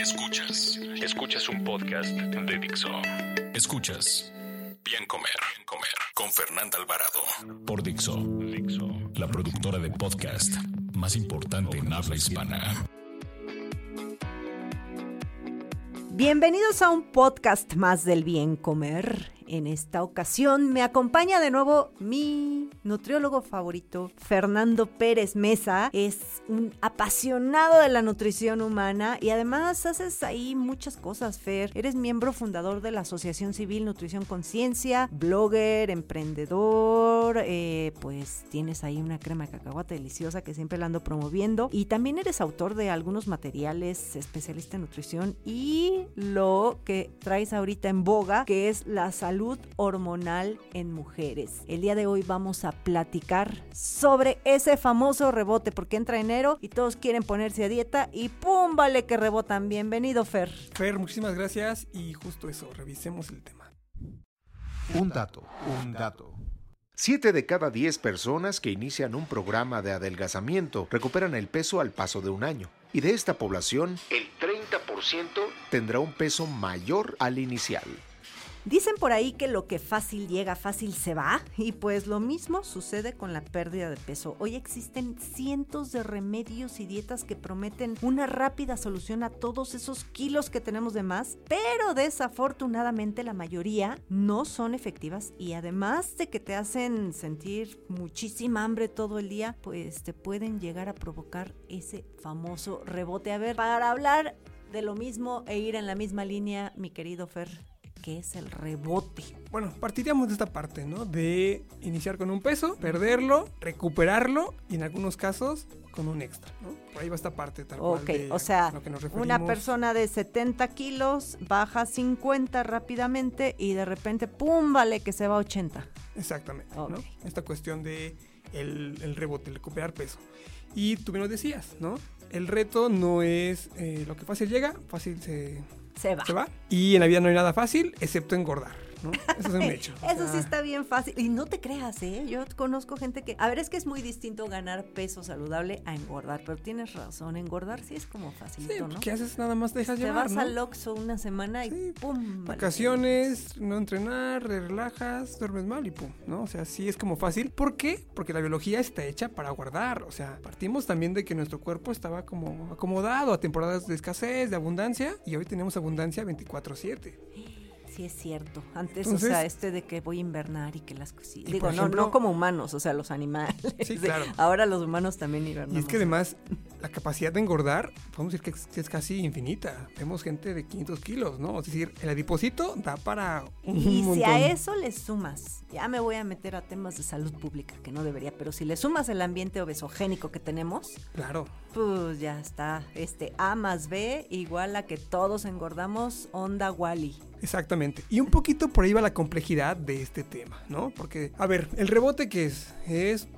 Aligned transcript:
Escuchas, 0.00 0.80
escuchas 1.02 1.46
un 1.50 1.62
podcast 1.62 2.08
de 2.08 2.58
Dixo. 2.58 2.88
Escuchas. 3.52 4.32
Bien 4.82 5.04
Comer, 5.06 5.36
Bien 5.54 5.66
Comer. 5.66 5.90
Con 6.14 6.32
Fernanda 6.32 6.78
Alvarado. 6.78 7.20
Por 7.66 7.82
Dixo, 7.82 8.16
Dixo, 8.16 8.88
la 9.16 9.28
productora 9.28 9.78
de 9.78 9.90
podcast 9.90 10.54
más 10.94 11.16
importante 11.16 11.76
en 11.76 11.92
habla 11.92 12.16
hispana. 12.16 12.86
Bienvenidos 16.12 16.80
a 16.80 16.88
un 16.88 17.12
podcast 17.12 17.74
más 17.74 18.02
del 18.06 18.24
bien 18.24 18.56
comer. 18.56 19.30
En 19.52 19.66
esta 19.66 20.04
ocasión 20.04 20.72
me 20.72 20.80
acompaña 20.80 21.40
de 21.40 21.50
nuevo 21.50 21.90
mi 21.98 22.70
nutriólogo 22.84 23.42
favorito, 23.42 24.12
Fernando 24.16 24.86
Pérez 24.86 25.34
Mesa. 25.34 25.90
Es 25.92 26.40
un 26.46 26.72
apasionado 26.80 27.80
de 27.80 27.88
la 27.88 28.00
nutrición 28.00 28.60
humana 28.60 29.18
y 29.20 29.30
además 29.30 29.86
haces 29.86 30.22
ahí 30.22 30.54
muchas 30.54 30.96
cosas, 30.96 31.40
Fer. 31.40 31.72
Eres 31.74 31.96
miembro 31.96 32.32
fundador 32.32 32.80
de 32.80 32.92
la 32.92 33.00
Asociación 33.00 33.52
Civil 33.52 33.86
Nutrición 33.86 34.24
Conciencia, 34.24 35.08
blogger, 35.10 35.90
emprendedor, 35.90 37.42
eh, 37.44 37.92
pues 37.98 38.44
tienes 38.50 38.84
ahí 38.84 38.98
una 38.98 39.18
crema 39.18 39.46
de 39.46 39.58
cacahuate 39.58 39.96
deliciosa 39.96 40.42
que 40.42 40.54
siempre 40.54 40.78
la 40.78 40.86
ando 40.86 41.02
promoviendo 41.02 41.70
y 41.72 41.86
también 41.86 42.18
eres 42.18 42.40
autor 42.40 42.76
de 42.76 42.90
algunos 42.90 43.26
materiales, 43.26 44.14
especialista 44.14 44.76
en 44.76 44.82
nutrición 44.82 45.34
y 45.44 46.06
lo 46.14 46.78
que 46.84 47.10
traes 47.18 47.52
ahorita 47.52 47.88
en 47.88 48.04
boga, 48.04 48.44
que 48.44 48.68
es 48.68 48.86
la 48.86 49.10
salud 49.10 49.39
hormonal 49.76 50.58
en 50.74 50.92
mujeres. 50.92 51.62
El 51.68 51.80
día 51.80 51.94
de 51.94 52.06
hoy 52.06 52.22
vamos 52.22 52.64
a 52.64 52.72
platicar 52.72 53.62
sobre 53.72 54.38
ese 54.44 54.76
famoso 54.76 55.32
rebote, 55.32 55.72
porque 55.72 55.96
entra 55.96 56.20
enero 56.20 56.58
y 56.60 56.68
todos 56.68 56.96
quieren 56.96 57.22
ponerse 57.22 57.64
a 57.64 57.68
dieta 57.68 58.08
y 58.12 58.28
¡pum! 58.28 58.76
Vale 58.76 59.06
que 59.06 59.16
rebotan. 59.16 59.68
Bienvenido, 59.68 60.24
Fer. 60.24 60.50
Fer, 60.74 60.98
muchísimas 60.98 61.34
gracias 61.34 61.86
y 61.92 62.12
justo 62.12 62.48
eso, 62.48 62.70
revisemos 62.74 63.30
el 63.30 63.42
tema. 63.42 63.72
Un 64.94 65.08
dato, 65.08 65.42
un 65.82 65.92
dato. 65.92 66.34
Siete 66.94 67.32
de 67.32 67.46
cada 67.46 67.70
diez 67.70 67.96
personas 67.96 68.60
que 68.60 68.70
inician 68.70 69.14
un 69.14 69.24
programa 69.24 69.80
de 69.80 69.92
adelgazamiento 69.92 70.86
recuperan 70.90 71.34
el 71.34 71.46
peso 71.48 71.80
al 71.80 71.92
paso 71.92 72.20
de 72.20 72.28
un 72.28 72.44
año. 72.44 72.68
Y 72.92 73.00
de 73.00 73.12
esta 73.12 73.34
población, 73.34 73.96
el 74.10 74.28
30% 74.38 75.28
tendrá 75.70 76.00
un 76.00 76.12
peso 76.12 76.46
mayor 76.46 77.16
al 77.20 77.38
inicial. 77.38 77.84
Dicen 78.66 78.94
por 79.00 79.12
ahí 79.12 79.32
que 79.32 79.48
lo 79.48 79.66
que 79.66 79.78
fácil 79.78 80.28
llega, 80.28 80.54
fácil 80.54 80.92
se 80.92 81.14
va, 81.14 81.40
y 81.56 81.72
pues 81.72 82.06
lo 82.06 82.20
mismo 82.20 82.62
sucede 82.62 83.14
con 83.14 83.32
la 83.32 83.40
pérdida 83.40 83.88
de 83.88 83.96
peso. 83.96 84.36
Hoy 84.38 84.54
existen 84.54 85.16
cientos 85.18 85.92
de 85.92 86.02
remedios 86.02 86.78
y 86.78 86.84
dietas 86.84 87.24
que 87.24 87.36
prometen 87.36 87.94
una 88.02 88.26
rápida 88.26 88.76
solución 88.76 89.22
a 89.22 89.30
todos 89.30 89.74
esos 89.74 90.04
kilos 90.04 90.50
que 90.50 90.60
tenemos 90.60 90.92
de 90.92 91.02
más, 91.02 91.38
pero 91.48 91.94
desafortunadamente 91.94 93.24
la 93.24 93.32
mayoría 93.32 93.98
no 94.10 94.44
son 94.44 94.74
efectivas 94.74 95.32
y 95.38 95.54
además 95.54 96.18
de 96.18 96.28
que 96.28 96.38
te 96.38 96.54
hacen 96.54 97.14
sentir 97.14 97.82
muchísima 97.88 98.62
hambre 98.62 98.88
todo 98.88 99.18
el 99.18 99.30
día, 99.30 99.56
pues 99.62 100.02
te 100.02 100.12
pueden 100.12 100.60
llegar 100.60 100.90
a 100.90 100.94
provocar 100.94 101.54
ese 101.70 102.04
famoso 102.20 102.82
rebote. 102.84 103.32
A 103.32 103.38
ver, 103.38 103.56
para 103.56 103.90
hablar 103.90 104.36
de 104.70 104.82
lo 104.82 104.94
mismo 104.94 105.44
e 105.46 105.58
ir 105.58 105.76
en 105.76 105.86
la 105.86 105.94
misma 105.94 106.26
línea, 106.26 106.74
mi 106.76 106.90
querido 106.90 107.26
Fer, 107.26 107.69
que 108.00 108.18
es 108.18 108.36
el 108.36 108.50
rebote. 108.50 109.24
Bueno, 109.50 109.72
partiríamos 109.80 110.28
de 110.28 110.34
esta 110.34 110.46
parte, 110.46 110.84
¿no? 110.84 111.04
De 111.04 111.64
iniciar 111.80 112.18
con 112.18 112.30
un 112.30 112.40
peso, 112.40 112.76
perderlo, 112.76 113.48
recuperarlo 113.60 114.54
y 114.68 114.76
en 114.76 114.82
algunos 114.82 115.16
casos 115.16 115.66
con 115.90 116.08
un 116.08 116.22
extra, 116.22 116.52
¿no? 116.62 116.70
Por 116.92 117.02
ahí 117.02 117.08
va 117.08 117.16
esta 117.16 117.34
parte 117.34 117.64
tal 117.64 117.80
Ok, 117.80 118.04
cual 118.04 118.06
de 118.06 118.32
o 118.32 118.38
sea, 118.38 118.70
lo 118.72 118.82
que 118.82 118.90
nos 118.90 119.04
una 119.12 119.44
persona 119.44 119.92
de 119.92 120.06
70 120.06 120.68
kilos 120.68 121.36
baja 121.48 121.86
50 121.86 122.62
rápidamente 122.62 123.54
y 123.58 123.74
de 123.74 123.84
repente, 123.84 124.28
¡pum! 124.28 124.72
Vale 124.72 125.00
que 125.00 125.12
se 125.12 125.26
va 125.26 125.36
a 125.36 125.38
80. 125.38 125.86
Exactamente. 126.16 126.74
¿no? 126.76 126.94
Esta 127.24 127.42
cuestión 127.42 127.82
de 127.82 128.16
el, 128.52 128.98
el 129.02 129.16
rebote, 129.16 129.50
el 129.50 129.56
recuperar 129.56 129.92
peso. 129.92 130.18
Y 130.74 130.96
tú 130.96 131.12
bien 131.12 131.22
lo 131.22 131.28
decías, 131.28 131.76
¿no? 131.80 131.96
El 132.30 132.46
reto 132.46 132.88
no 132.88 133.22
es 133.22 133.70
eh, 133.76 134.04
lo 134.06 134.16
que 134.16 134.24
fácil 134.24 134.48
llega, 134.48 134.74
fácil 134.88 135.20
se, 135.20 135.60
Se 136.00 136.14
va. 136.14 136.24
se 136.24 136.32
va. 136.32 136.48
Y 136.68 136.94
en 136.94 137.00
la 137.00 137.06
vida 137.06 137.20
no 137.20 137.28
hay 137.28 137.34
nada 137.34 137.52
fácil, 137.52 137.94
excepto 138.00 138.34
engordar, 138.34 138.72
¿no? 139.02 139.12
Eso 139.38 139.48
es 139.48 139.54
un 139.54 139.62
hecho. 139.62 139.92
Eso 140.02 140.24
sí 140.26 140.32
sea, 140.32 140.40
está 140.40 140.62
bien 140.62 140.84
fácil. 140.84 141.14
Y 141.16 141.28
no 141.28 141.46
te 141.46 141.60
creas, 141.60 142.02
¿eh? 142.02 142.24
Yo 142.28 142.44
conozco 142.56 142.96
gente 142.96 143.22
que... 143.22 143.36
A 143.38 143.48
ver, 143.48 143.58
es 143.58 143.70
que 143.70 143.76
es 143.76 143.86
muy 143.86 144.02
distinto 144.02 144.46
ganar 144.46 144.84
peso 144.84 145.22
saludable 145.22 145.82
a 145.86 145.94
engordar. 145.94 146.42
Pero 146.44 146.56
tienes 146.58 146.94
razón, 146.94 147.36
engordar 147.36 147.80
sí 147.82 147.94
es 147.94 148.06
como 148.06 148.30
Sí, 148.30 148.36
facilito, 148.38 148.88
¿no? 148.88 149.00
¿qué 149.00 149.12
haces? 149.12 149.38
Nada 149.38 149.54
más 149.54 149.74
dejas 149.74 149.98
Te 149.98 150.04
llevar, 150.04 150.24
vas 150.24 150.32
¿no? 150.32 150.40
al 150.40 150.58
Oxxo 150.58 150.94
una 150.94 151.18
semana 151.18 151.66
y 151.66 151.70
Sí, 151.70 151.94
¡pum! 152.00 152.44
vale. 152.44 152.58
Vacaciones, 152.58 153.60
no 153.60 153.76
entrenar, 153.78 154.46
te 154.46 154.60
relajas, 154.60 155.38
duermes 155.38 155.64
mal 155.64 155.86
y 155.86 155.90
pum, 155.90 156.10
¿no? 156.26 156.42
O 156.42 156.46
sea, 156.46 156.64
sí 156.64 156.88
es 156.88 156.96
como 156.96 157.16
fácil. 157.16 157.50
¿Por 157.50 157.76
qué? 157.76 158.04
Porque 158.14 158.32
la 158.32 158.40
biología 158.40 158.80
está 158.80 159.04
hecha 159.04 159.28
para 159.28 159.50
guardar. 159.50 160.02
O 160.02 160.10
sea, 160.10 160.38
partimos 160.42 160.86
también 160.86 161.14
de 161.14 161.24
que 161.24 161.34
nuestro 161.34 161.60
cuerpo 161.60 161.92
estaba 161.92 162.24
como 162.24 162.70
acomodado 162.72 163.32
a 163.32 163.40
temporadas 163.40 163.86
de 163.86 163.94
escasez, 163.94 164.50
de 164.50 164.56
abundancia, 164.56 165.16
y 165.26 165.36
hoy 165.36 165.44
tenemos 165.44 165.76
abundancia 165.76 166.24
24-7. 166.24 167.14
Sí, 167.94 168.04
es 168.04 168.12
cierto. 168.14 168.62
Antes, 168.74 169.06
Entonces- 169.06 169.30
o 169.30 169.32
sea, 169.32 169.44
este 169.44 169.70
de 169.70 169.82
que 169.82 170.00
voy 170.00 170.18
a 170.18 170.20
invernar 170.20 170.76
y 170.76 170.80
que 170.80 170.94
las 170.94 171.12
cositas. 171.12 171.52
Digo, 171.52 171.72
no, 171.72 171.88
no 171.88 172.10
como 172.10 172.30
humanos, 172.30 172.72
o 172.74 172.80
sea, 172.80 172.92
los 172.92 173.10
animales. 173.10 173.56
Sí, 173.84 173.98
claro. 173.98 174.24
Ahora 174.36 174.66
los 174.66 174.82
humanos 174.82 175.16
también 175.16 175.46
invernamos. 175.46 175.76
Y 175.76 175.78
es 175.80 175.86
que 175.86 175.96
además, 175.96 176.36
la 176.80 176.88
capacidad 176.88 177.32
de 177.32 177.40
engordar, 177.40 177.92
podemos 178.14 178.32
decir 178.32 178.42
que 178.44 178.50
es, 178.58 178.66
que 178.66 178.80
es 178.80 178.88
casi 178.88 179.18
infinita. 179.18 179.88
Vemos 179.98 180.22
gente 180.22 180.54
de 180.54 180.64
500 180.66 181.00
kilos, 181.00 181.38
¿no? 181.40 181.58
Es 181.60 181.66
decir, 181.66 181.92
el 182.02 182.08
adipocito 182.08 182.74
da 182.76 182.96
para 182.96 183.44
un 183.64 183.76
Y 183.76 184.04
si 184.14 184.24
a 184.24 184.50
eso 184.50 184.74
le 184.76 184.90
sumas, 184.92 185.62
ya 185.72 185.88
me 185.88 186.00
voy 186.00 186.16
a 186.16 186.24
meter 186.24 186.56
a 186.56 186.62
temas 186.62 186.96
de 186.96 187.02
salud 187.02 187.32
pública, 187.34 187.74
que 187.82 187.92
no 187.92 188.02
debería, 188.04 188.32
pero 188.36 188.52
si 188.52 188.64
le 188.64 188.76
sumas 188.76 189.08
el 189.08 189.20
ambiente 189.22 189.60
obesogénico 189.60 190.30
que 190.30 190.40
tenemos, 190.40 190.94
Claro. 191.14 191.46
pues 191.74 192.18
ya 192.20 192.40
está. 192.40 192.82
Este 192.94 193.32
A 193.38 193.54
más 193.54 193.88
B 193.88 194.26
igual 194.30 194.74
a 194.76 194.84
que 194.86 194.96
todos 194.96 195.44
engordamos, 195.44 196.28
onda 196.32 196.72
Wally. 196.72 197.14
Exactamente. 197.42 198.02
Y 198.10 198.20
un 198.20 198.26
poquito 198.26 198.68
por 198.68 198.84
ahí 198.84 198.92
va 198.92 199.00
la 199.00 199.14
complejidad 199.14 199.76
de 199.76 200.02
este 200.02 200.22
tema, 200.24 200.62
¿no? 200.68 200.90
Porque, 200.90 201.32
a 201.38 201.46
ver, 201.46 201.68
el 201.76 201.88
rebote 201.88 202.28
que 202.28 202.44
es, 202.44 202.74
es 202.86 203.28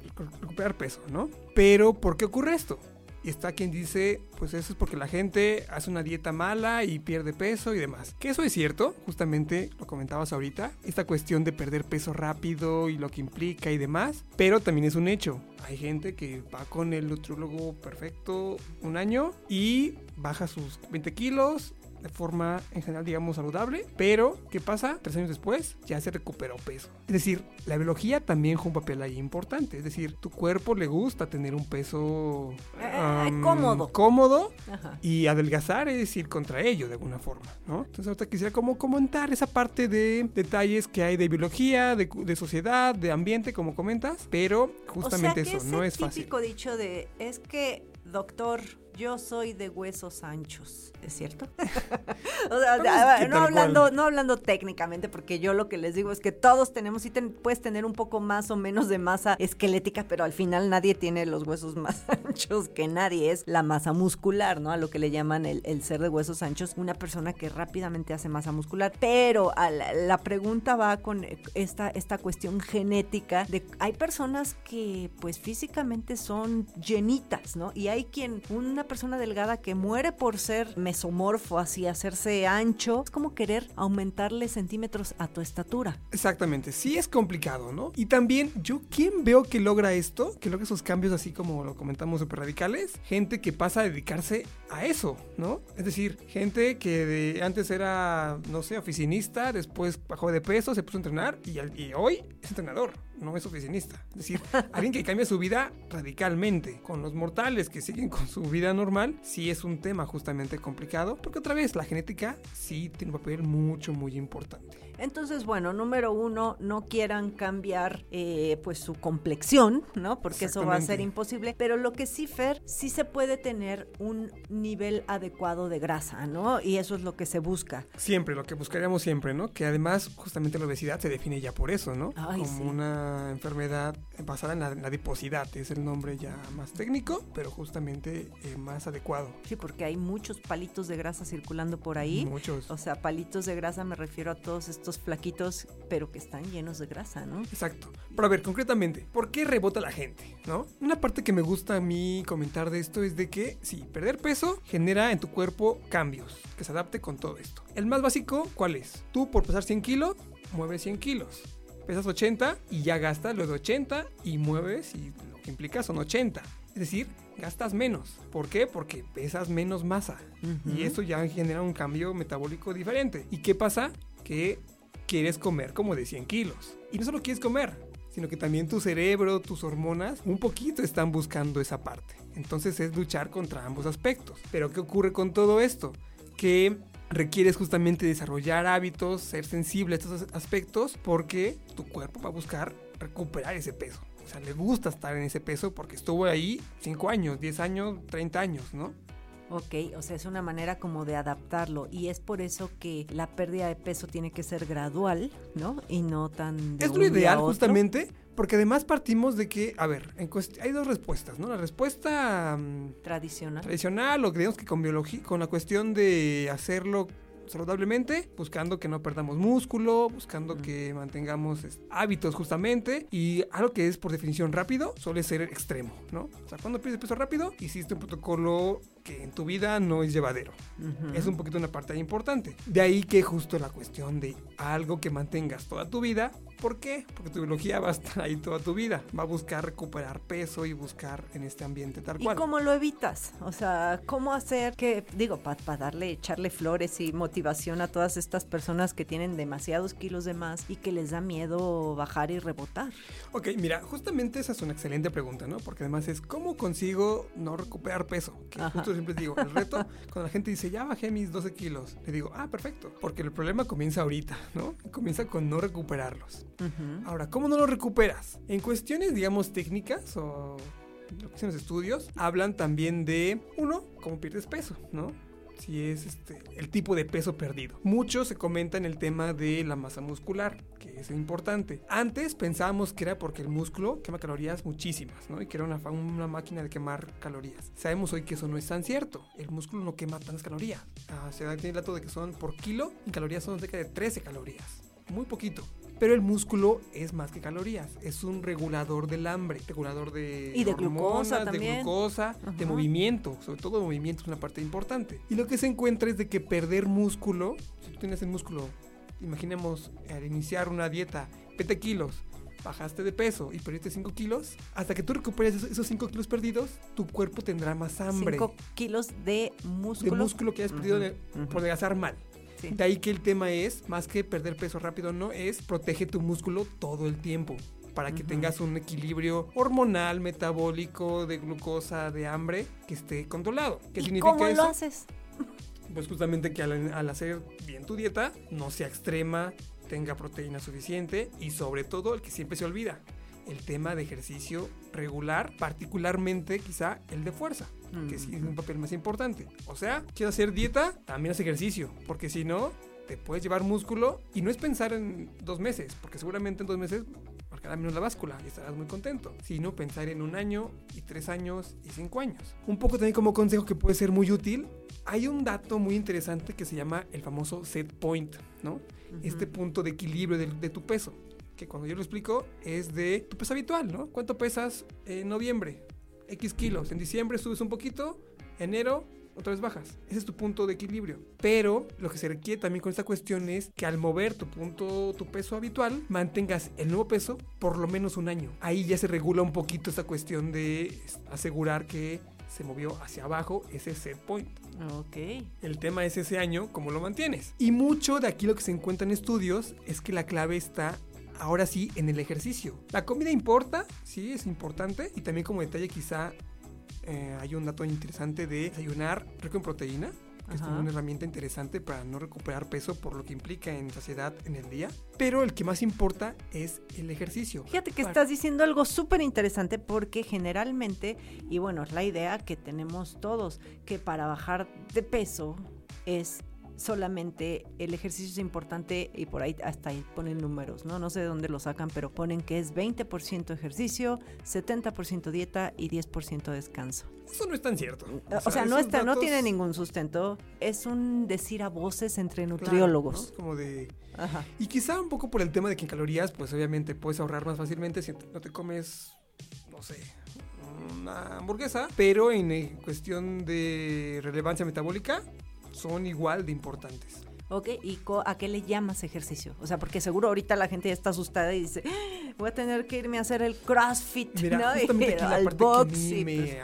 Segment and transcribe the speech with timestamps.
[0.40, 1.28] recuperar peso, ¿no?
[1.54, 2.78] Pero, ¿por qué ocurre esto?
[3.24, 6.98] Y está quien dice, pues eso es porque la gente hace una dieta mala y
[6.98, 8.14] pierde peso y demás.
[8.18, 12.98] Que eso es cierto, justamente lo comentabas ahorita, esta cuestión de perder peso rápido y
[12.98, 15.40] lo que implica y demás, pero también es un hecho.
[15.64, 21.74] Hay gente que va con el nutriólogo perfecto un año y baja sus 20 kilos
[22.02, 23.86] de forma en general, digamos, saludable.
[23.96, 24.98] Pero, ¿qué pasa?
[25.00, 26.88] Tres años después ya se recuperó peso.
[27.06, 29.78] Es decir, la biología también juega un papel ahí importante.
[29.78, 33.88] Es decir, tu cuerpo le gusta tener un peso Eh, am, cómodo.
[33.92, 34.98] cómodo Ajá.
[35.02, 37.78] y adelgazar es ir contra ello de alguna forma, ¿no?
[37.84, 42.36] Entonces ahorita quisiera como comentar esa parte de detalles que hay de biología, de, de
[42.36, 46.22] sociedad, de ambiente, como comentas, pero justamente o sea, que eso, no es fácil.
[46.24, 48.60] típico dicho de, es que, doctor,
[48.96, 51.46] yo soy de huesos anchos, ¿es cierto?
[52.50, 53.94] o sea, es que a ver, no hablando, cual.
[53.96, 57.32] no hablando técnicamente, porque yo lo que les digo es que todos tenemos, sí ten-
[57.32, 61.26] puedes tener un poco más o menos de masa esquelética, pero al final nadie tiene
[61.26, 64.70] los huesos más anchos que nadie, es la masa muscular, ¿no?
[64.70, 68.14] A lo que le llaman el, el ser de huesos anchos, una persona que rápidamente
[68.14, 73.64] hace masa muscular, pero a la, la pregunta va con esta, esta cuestión genética de
[73.78, 77.72] hay personas que pues físicamente son llenitas, ¿no?
[77.74, 83.10] Y hay quien, una persona delgada que muere por ser mesomorfo, así hacerse ancho, es
[83.10, 85.96] como querer aumentarle centímetros a tu estatura.
[86.10, 87.92] Exactamente, sí es complicado, ¿no?
[87.96, 90.34] Y también, yo, ¿quién veo que logra esto?
[90.40, 92.92] Que logra esos cambios así como lo comentamos súper radicales.
[93.04, 95.60] Gente que pasa a dedicarse a eso, ¿no?
[95.76, 100.82] Es decir, gente que de- antes era, no sé, oficinista, después bajó de peso, se
[100.82, 104.04] puso a entrenar y, y hoy es entrenador, no es oficinista.
[104.10, 104.40] Es decir,
[104.72, 106.80] alguien que cambia su vida radicalmente.
[106.82, 111.16] Con los mortales que siguen con su vida normal, sí es un tema justamente complicado,
[111.16, 114.81] porque otra vez la genética sí tiene un papel mucho, muy importante.
[114.98, 120.20] Entonces, bueno, número uno, no quieran cambiar eh, pues su complexión, ¿no?
[120.20, 121.54] Porque eso va a ser imposible.
[121.56, 126.60] Pero lo que sí, Fer, sí se puede tener un nivel adecuado de grasa, ¿no?
[126.60, 127.86] Y eso es lo que se busca.
[127.96, 129.52] Siempre, lo que buscaríamos siempre, ¿no?
[129.52, 132.12] Que además justamente la obesidad se define ya por eso, ¿no?
[132.16, 132.62] Ay, Como sí.
[132.62, 137.50] una enfermedad basada en la, en la adiposidad, es el nombre ya más técnico, pero
[137.50, 139.30] justamente eh, más adecuado.
[139.44, 142.26] Sí, porque hay muchos palitos de grasa circulando por ahí.
[142.26, 142.70] Muchos.
[142.70, 146.78] O sea, palitos de grasa me refiero a todos estos flaquitos, pero que están llenos
[146.78, 147.40] de grasa, ¿no?
[147.42, 147.90] Exacto.
[148.14, 150.36] Pero a ver, concretamente, ¿por qué rebota la gente?
[150.46, 150.66] ¿No?
[150.80, 154.18] Una parte que me gusta a mí comentar de esto es de que, sí, perder
[154.18, 157.62] peso genera en tu cuerpo cambios, que se adapte con todo esto.
[157.74, 159.04] El más básico, ¿cuál es?
[159.12, 160.16] Tú por pesar 100 kilos,
[160.52, 161.42] mueves 100 kilos.
[161.86, 165.98] Pesas 80 y ya gastas lo de 80 y mueves y lo que implica son
[165.98, 166.42] 80.
[166.68, 167.08] Es decir,
[167.38, 168.18] gastas menos.
[168.30, 168.66] ¿Por qué?
[168.66, 170.18] Porque pesas menos masa.
[170.64, 173.26] Y eso ya genera un cambio metabólico diferente.
[173.30, 173.92] ¿Y qué pasa?
[174.24, 174.60] Que
[175.06, 176.76] quieres comer como de 100 kilos.
[176.90, 177.76] Y no solo quieres comer,
[178.10, 182.14] sino que también tu cerebro, tus hormonas, un poquito están buscando esa parte.
[182.34, 184.38] Entonces es luchar contra ambos aspectos.
[184.50, 185.92] Pero ¿qué ocurre con todo esto?
[186.36, 186.78] Que
[187.10, 192.74] requieres justamente desarrollar hábitos, ser sensible a estos aspectos, porque tu cuerpo va a buscar
[192.98, 194.00] recuperar ese peso.
[194.24, 197.98] O sea, le gusta estar en ese peso porque estuvo ahí 5 años, 10 años,
[198.08, 198.92] 30 años, ¿no?
[199.52, 203.26] Ok, o sea, es una manera como de adaptarlo y es por eso que la
[203.26, 205.76] pérdida de peso tiene que ser gradual, ¿no?
[205.88, 206.78] Y no tan...
[206.78, 210.30] de Es lo ideal justamente porque además partimos de que, a ver, en
[210.62, 211.48] hay dos respuestas, ¿no?
[211.48, 213.62] La respuesta mm, Tradicional.
[213.62, 217.08] tradicional o creemos que con biología, con la cuestión de hacerlo
[217.46, 221.60] saludablemente, buscando que no perdamos músculo, buscando que mantengamos
[221.90, 226.30] hábitos justamente y algo que es por definición rápido suele ser extremo, ¿no?
[226.44, 230.12] O sea, cuando pierdes peso rápido, hiciste un protocolo que en tu vida no es
[230.12, 230.52] llevadero.
[231.14, 232.56] Es un poquito una parte importante.
[232.66, 236.32] De ahí que justo la cuestión de algo que mantengas toda tu vida.
[236.60, 237.04] ¿Por qué?
[237.14, 239.02] Porque tu biología va a estar ahí toda tu vida.
[239.18, 242.36] Va a buscar recuperar peso y buscar en este ambiente tal ¿Y cual.
[242.36, 243.32] cómo lo evitas?
[243.40, 248.44] O sea, ¿cómo hacer que, digo, para darle, echarle flores y motivación a todas estas
[248.44, 252.92] personas que tienen demasiados kilos de más y que les da miedo bajar y rebotar?
[253.32, 255.56] Ok, mira, justamente esa es una excelente pregunta, ¿no?
[255.58, 258.38] Porque además es ¿cómo consigo no recuperar peso?
[258.50, 258.82] Que Ajá.
[258.92, 262.12] Justo siempre digo, el reto, cuando la gente dice, ya bajé mis 12 kilos, le
[262.12, 262.92] digo, ah, perfecto.
[263.00, 264.74] Porque el problema comienza ahorita, ¿no?
[264.90, 266.46] Comienza con no recuperarlos.
[267.04, 268.38] Ahora, ¿cómo no lo recuperas?
[268.48, 270.56] En cuestiones, digamos, técnicas o
[271.20, 275.12] lo que los estudios, hablan también de, uno, cómo pierdes peso, ¿no?
[275.58, 277.78] Si es este, el tipo de peso perdido.
[277.82, 281.82] Mucho se comenta en el tema de la masa muscular, que es importante.
[281.88, 285.40] Antes pensábamos que era porque el músculo quema calorías muchísimas, ¿no?
[285.40, 287.70] Y que era una, una máquina de quemar calorías.
[287.76, 289.24] Sabemos hoy que eso no es tan cierto.
[289.38, 290.82] El músculo no quema tantas calorías.
[291.08, 293.84] Ah, se da el dato de que son por kilo, en calorías son cerca de
[293.84, 294.82] 13 calorías.
[295.08, 295.64] Muy poquito.
[296.02, 300.64] Pero el músculo es más que calorías, es un regulador del hambre, regulador de Y
[300.64, 301.74] de glucosa hormonas, de también.
[301.76, 305.20] glucosa, de movimiento, sobre todo de movimiento es una parte importante.
[305.30, 307.54] Y lo que se encuentra es de que perder músculo,
[307.84, 308.68] si tú tienes el músculo,
[309.20, 312.16] imaginemos al iniciar una dieta, 20 kilos,
[312.64, 316.26] bajaste de peso y perdiste 5 kilos, hasta que tú recuperes esos- esos 5 kilos
[316.26, 318.32] perdidos, tu cuerpo tendrá más hambre.
[318.38, 320.16] Cinco kilos de de músculo.
[320.16, 320.98] músculo que hayas perdido
[321.48, 322.16] por adelgazar mal.
[322.62, 322.70] Sí.
[322.70, 326.22] De ahí que el tema es, más que perder peso rápido, no es protege tu
[326.22, 327.56] músculo todo el tiempo.
[327.94, 333.80] Para que tengas un equilibrio hormonal, metabólico, de glucosa, de hambre, que esté controlado.
[333.92, 334.62] ¿Qué ¿Y significa cómo eso?
[334.62, 335.04] lo haces?
[335.92, 339.52] Pues justamente que al, al hacer bien tu dieta, no sea extrema,
[339.90, 343.00] tenga proteína suficiente y sobre todo el que siempre se olvida,
[343.46, 347.68] el tema de ejercicio regular, particularmente quizá el de fuerza,
[348.08, 349.46] que sí es un papel más importante.
[349.66, 352.72] O sea, quieres hacer dieta, también haz ejercicio, porque si no,
[353.06, 356.78] te puedes llevar músculo y no es pensar en dos meses, porque seguramente en dos
[356.78, 357.04] meses
[357.50, 361.28] marcará menos la báscula y estarás muy contento, sino pensar en un año y tres
[361.28, 362.54] años y cinco años.
[362.66, 364.66] Un poco también como consejo que puede ser muy útil,
[365.04, 368.80] hay un dato muy interesante que se llama el famoso set point, ¿no?
[369.22, 371.12] Este punto de equilibrio de, de tu peso
[371.56, 374.08] que cuando yo lo explico es de tu peso habitual, ¿no?
[374.08, 375.82] ¿Cuánto pesas en noviembre?
[376.28, 376.92] X kilos.
[376.92, 378.20] En diciembre subes un poquito,
[378.58, 379.04] enero
[379.34, 379.98] otra vez bajas.
[380.08, 381.18] Ese es tu punto de equilibrio.
[381.38, 385.14] Pero lo que se requiere también con esta cuestión es que al mover tu punto,
[385.16, 388.50] tu peso habitual, mantengas el nuevo peso por lo menos un año.
[388.60, 390.98] Ahí ya se regula un poquito esta cuestión de
[391.30, 394.48] asegurar que se movió hacia abajo ese set point.
[394.98, 395.16] Ok.
[395.62, 397.54] El tema es ese año, cómo lo mantienes.
[397.58, 400.98] Y mucho de aquí lo que se encuentra en estudios es que la clave está
[401.38, 402.78] ahora sí en el ejercicio.
[402.90, 405.12] La comida importa, sí, es importante.
[405.16, 406.32] Y también como detalle quizá
[407.04, 410.10] eh, hay un dato interesante de desayunar rico en proteína.
[410.48, 413.90] Que es como una herramienta interesante para no recuperar peso por lo que implica en
[413.90, 414.88] saciedad en el día.
[415.16, 417.62] Pero el que más importa es el ejercicio.
[417.64, 421.16] Fíjate que Para- estás diciendo algo súper interesante porque generalmente,
[421.48, 425.54] y bueno, es la idea que tenemos todos, que para bajar de peso
[426.06, 426.40] es
[426.82, 430.98] solamente el ejercicio es importante y por ahí hasta ahí ponen números, ¿no?
[430.98, 435.88] No sé de dónde lo sacan, pero ponen que es 20% ejercicio, 70% dieta y
[435.88, 437.06] 10% descanso.
[437.30, 438.06] Eso no es tan cierto.
[438.44, 442.58] O sea, no está, no tiene ningún sustento, es un decir a voces entre claro,
[442.58, 443.30] nutriólogos.
[443.30, 443.36] ¿no?
[443.36, 443.88] Como de...
[444.18, 444.44] Ajá.
[444.58, 447.46] Y quizá un poco por el tema de que en calorías, pues obviamente puedes ahorrar
[447.46, 449.12] más fácilmente si no te comes,
[449.70, 449.96] no sé,
[451.00, 455.22] una hamburguesa, pero en eh, cuestión de relevancia metabólica
[455.72, 457.24] son igual de importantes.
[457.48, 459.54] Ok, ¿y a qué le llamas ejercicio?
[459.60, 462.54] O sea, porque seguro ahorita la gente ya está asustada y dice, "Ah, voy a
[462.54, 464.72] tener que irme a hacer el CrossFit, Mira, ¿no?
[464.72, 466.56] justamente aquí la parte que a mí me pues-